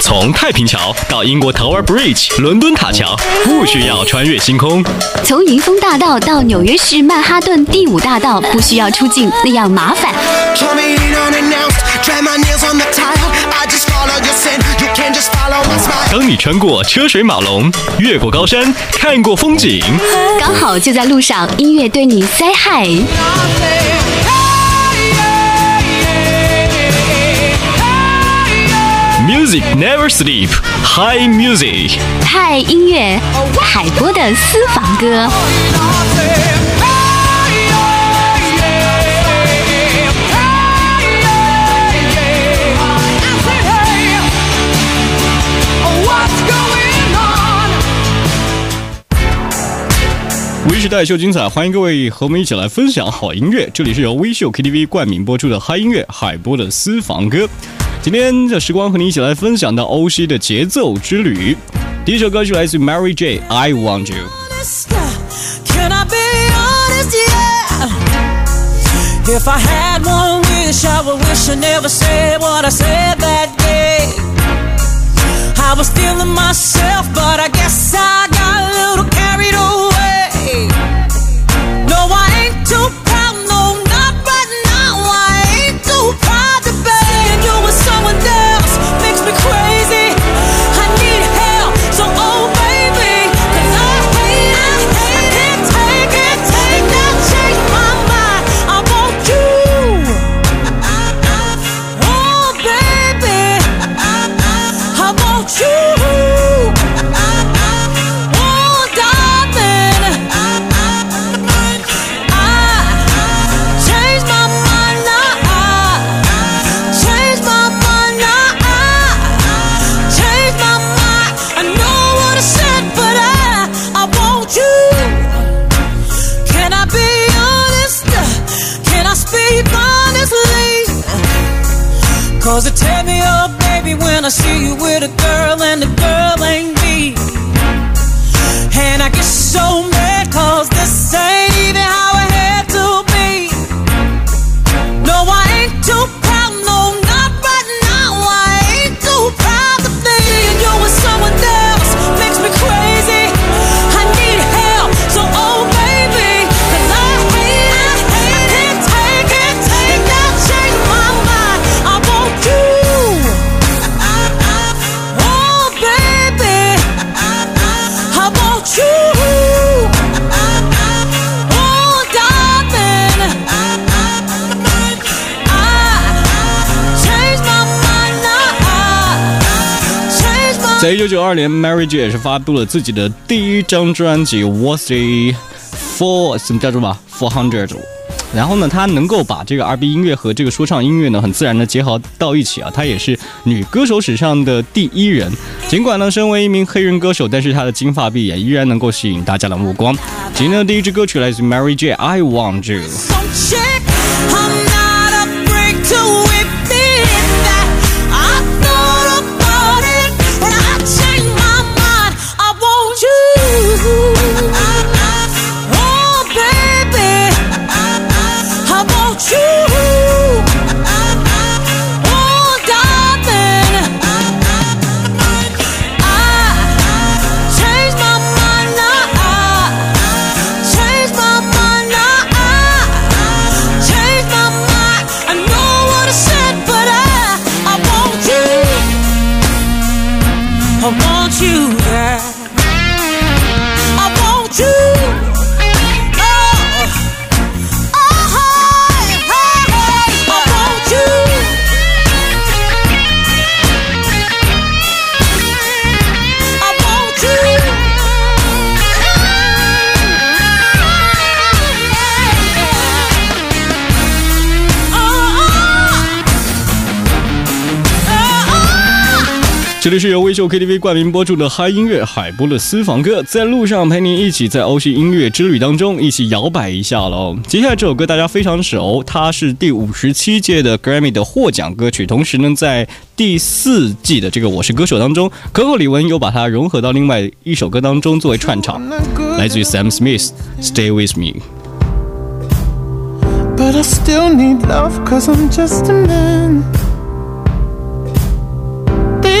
[0.00, 4.82] 从太平桥到英国 Tower Bridge 伦敦塔桥，不需要穿越星空；
[5.24, 10.14] 从云峰大道到纽约市曼哈顿第五大道，不需要出境那样麻烦。
[16.10, 19.82] 当你穿过车水马龙，越过高山，看过风景，
[20.38, 23.02] 刚好就在路上，音乐对你 say hi。
[29.36, 30.48] Music never sleep.
[30.82, 31.98] High music.
[32.24, 33.20] 嗨音乐，
[33.60, 35.28] 海波的私房歌。
[50.70, 53.68] 微时代秀精彩，欢迎各位和我们一起来分享好音乐。
[53.74, 57.46] 这里是由微秀 KTV 冠名播出的嗨音乐海波的私房歌。
[58.06, 61.56] 今天的时光和你一起来分享到欧西的节奏之旅。
[62.04, 63.42] 第一首歌是来自 Mary J.
[63.48, 64.28] I Want You。
[69.26, 72.95] If I had one wish, I would wish I never said what I said
[180.86, 185.36] 在一九九二年，Mary J 也是发布了自己的第一张专辑《What's the
[185.98, 187.74] Four》，怎么叫做吧？Four Hundred。
[188.32, 192.70] 然后呢，她能够把这个 R&B 音乐和这个说唱音乐呢，很自然的结合到一起啊。
[192.72, 195.28] 她也是女歌手史上的第一人。
[195.66, 199.92] 尽管呢，身为一名黑人歌手，但是她的金发碧眼依然能够吸引大家的目光。
[200.34, 202.88] 今天的第一支歌曲来自 Mary J，《I Want You》。
[269.86, 277.36] 这里是由微秀 KTV 冠名播出的嗨音乐海波的私房歌，在路上陪您一起在欧系音乐之旅当中一起摇摆一下喽。
[277.46, 288.82] 接下来这首歌大家非常熟，它是第五十七届的 Grammy 的获奖歌曲，同时呢，在第四季的这个我是歌手当中，可可李玟又把它融合到另外一首歌当中作为串场，
[289.38, 290.30] 来自于 Sam Smith
[290.60, 291.40] Stay With Me。
[293.56, 296.64] But I still need love cause I'm just a man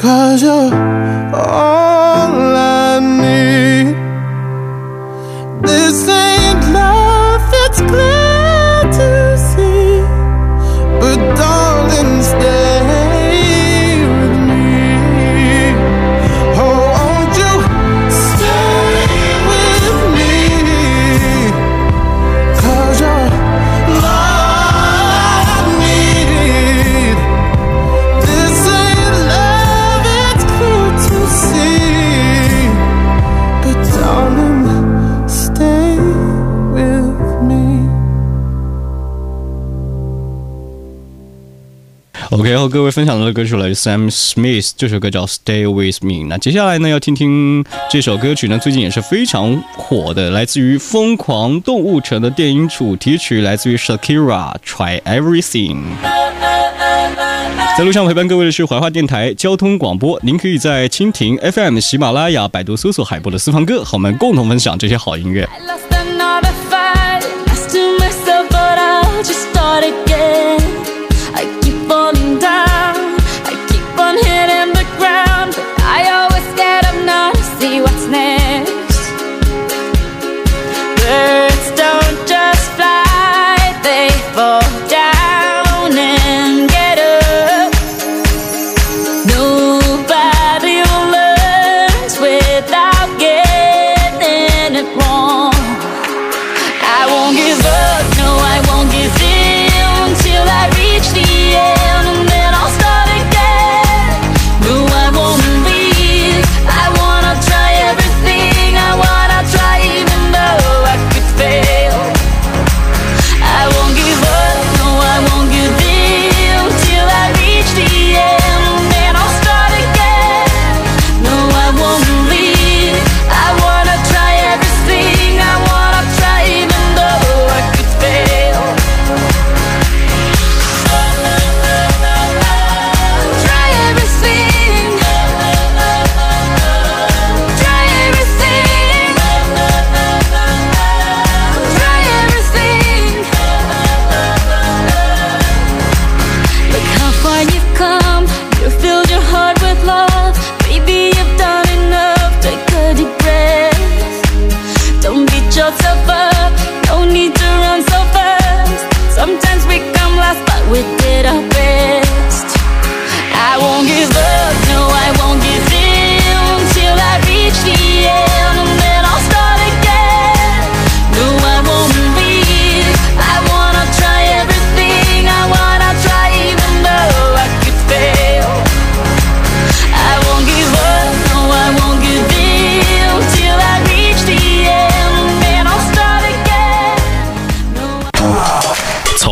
[0.00, 0.72] Cause you're
[1.34, 2.49] all
[42.40, 46.24] OK，和各位分享的歌曲来自 Sam Smith，这首歌叫《Stay with Me》。
[46.26, 55.76] 那接下来呢，要听听这首歌曲呢，最近也是非常火的，来自于《疯狂动物城》的电影主题曲，来自于 Shakira，《Try Everything》。
[57.76, 65.46] 在路上陪伴各位的是怀化电台交通广播，您可以在蜻蜓 FM、喜马拉雅、百度搜索海波的私房歌，和我们共同分享这些好音乐。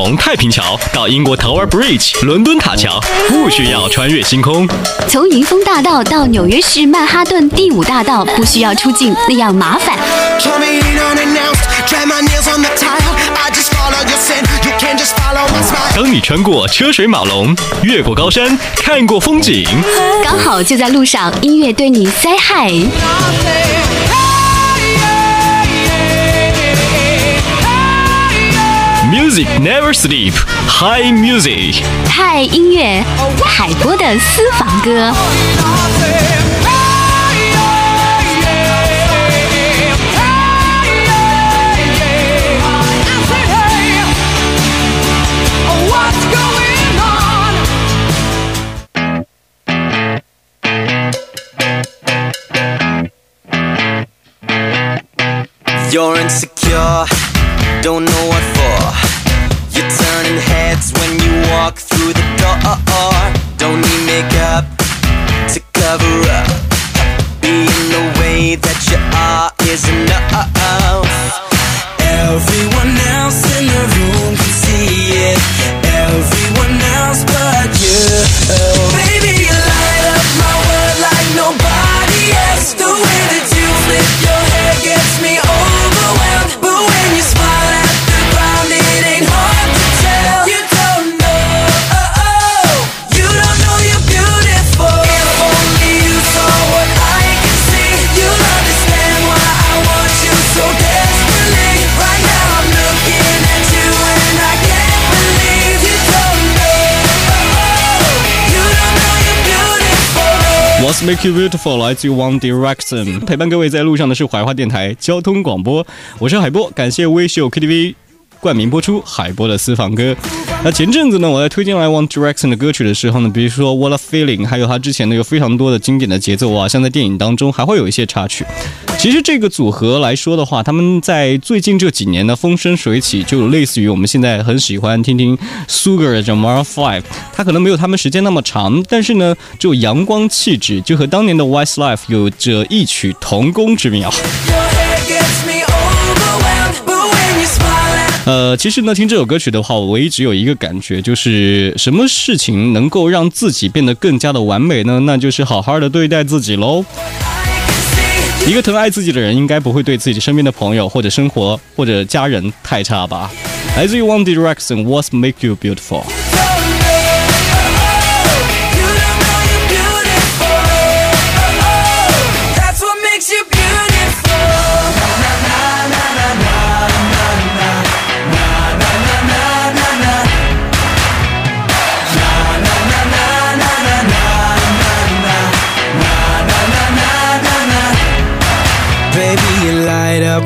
[0.09, 2.99] 从太平桥到英国 tower bridge 伦敦塔桥
[3.29, 4.67] 不需要穿越星空，
[5.07, 9.99] 从云峰大道到纽约市曼哈顿第五大道不需要出境，那样麻烦。
[15.95, 19.69] 当你穿过车水马龙，越过高山，看过风景，
[20.25, 22.89] 刚好就在路上，音乐对你 say hi。
[29.18, 31.84] ，Music never sleep。High music。
[32.10, 33.04] 嗨，音乐，
[33.46, 35.14] 海波的私房歌。
[45.66, 45.90] Oh,
[55.92, 57.06] You're insecure,
[57.84, 58.57] don't know what for.
[58.57, 58.57] You're
[60.79, 62.57] turning when you walk through the door.
[63.57, 64.65] Don't need makeup
[65.53, 66.49] to cover up.
[67.41, 70.08] Being the way that you are is enough.
[110.89, 115.87] What's Make You Beautiful 来自于 One Direction，陪伴各位在路上的是怀化电台交通广播，
[116.19, 117.95] 我是海波，感谢微秀 KTV
[118.41, 120.15] 冠名播出海波的私房歌。
[120.65, 128.45] 那前阵子呢，我在推荐来 One Direction 的歌曲的时候呢，比如说 What a Feeling，还有他之前的有非常多的经典的节奏啊，像在电影当中还会有一些插曲。
[128.99, 144.13] 其实这个组合来说的话，他们在最近这几年呢风生水起，就类似于我们现在很喜欢听听 Sugar 的这 Maroon Five，它可能没有他们时间那么长，但是呢，就阳光气质就和当年的 Westlife 有着异曲同工之妙。
[148.29, 155.01] 呃，其实呢，听这首歌曲的话，我一直有一个感觉，就是什么事情能够让自己变得更加的完美呢？
[155.07, 156.85] 那就是好好的对待自己喽。
[158.47, 163.31] 一个疼爱自己的人，应该不会对自己身边的朋友或者生活或者家人太差吧。
[163.79, 166.03] 来自于 One Direction，What Make You Beautiful。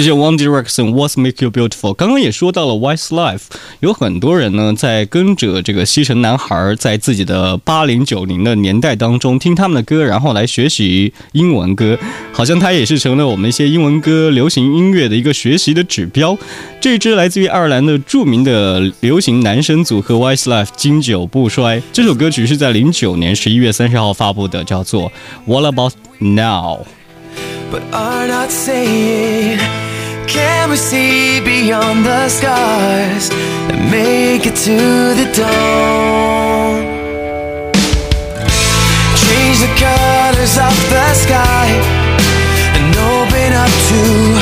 [0.00, 1.92] 谢谢 One Direction What's Make You Beautiful。
[1.92, 3.42] 刚刚也说到了 Westlife，
[3.80, 11.98] 有很多人呢在跟着这个西城男孩，在自己的八零九零的年代当中听他们的歌，然后来学习英文歌，
[12.32, 16.34] 好像它也是成了我们一些英文歌、流行音乐的一个学习的指标。
[16.80, 21.82] 这支来自于爱尔兰的著名的流行男声组合 Westlife 经久不衰。
[21.92, 25.12] 这首歌曲是在零九年十一月三十号发布的，叫做
[25.44, 26.86] What About Now。
[27.70, 29.60] but are not saying.
[30.32, 33.30] Can we see beyond the scars
[33.68, 34.76] and make it to
[35.18, 36.82] the dawn?
[39.24, 41.66] Change the colors of the sky
[42.76, 44.39] and open up to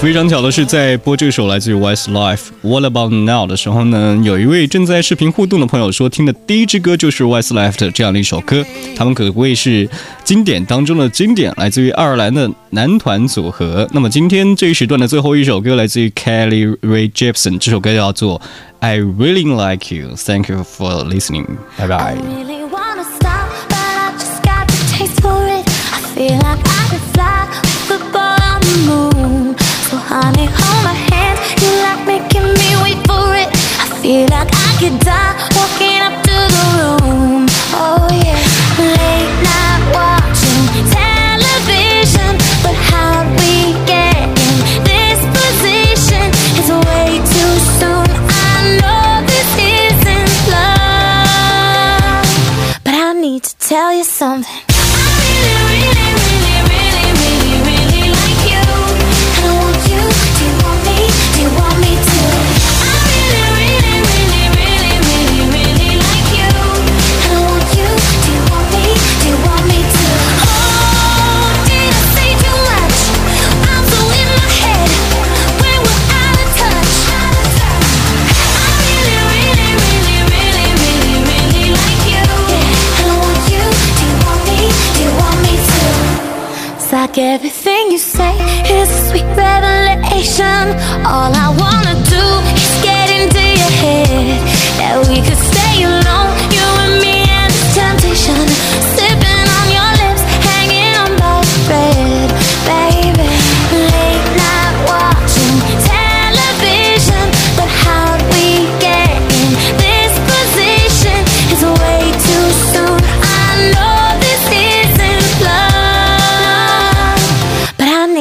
[0.00, 8.64] 非常巧的是，在播这首来自于 Westlife《What About Now》的时候呢，有一位正在视频互动的朋友说，听的第一支歌就是 Westlife 的这样的一首歌，
[8.96, 9.86] 他们可谓是
[10.24, 13.86] 经典当中的经典，来自于爱尔兰的男团组合。
[13.92, 18.40] 那么今天这一时段的最后一首歌来自于 Kelly Ray Jepsen，这首歌叫做
[18.80, 21.44] 《I Really Like You》，Thank you for listening，
[21.76, 22.16] 拜拜。
[22.16, 25.68] really wanna stop, but I just got the taste for it.
[25.92, 27.46] I feel like I could fly
[27.86, 29.39] with the ball on the moon.
[30.12, 31.38] Honey, hold my hand.
[31.62, 33.46] You like making me wait for it.
[33.78, 37.46] I feel like I could die walking up to the room.
[37.78, 38.42] Oh yeah,
[38.98, 43.49] late night watching television, but how we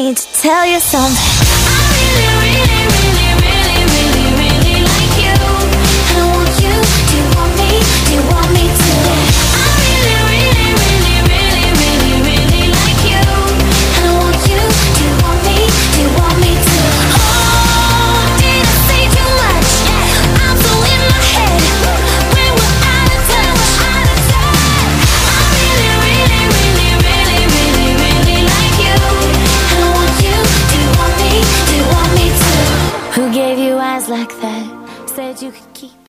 [0.03, 1.17] need to tell you something.
[1.17, 2.98] I really, really, really,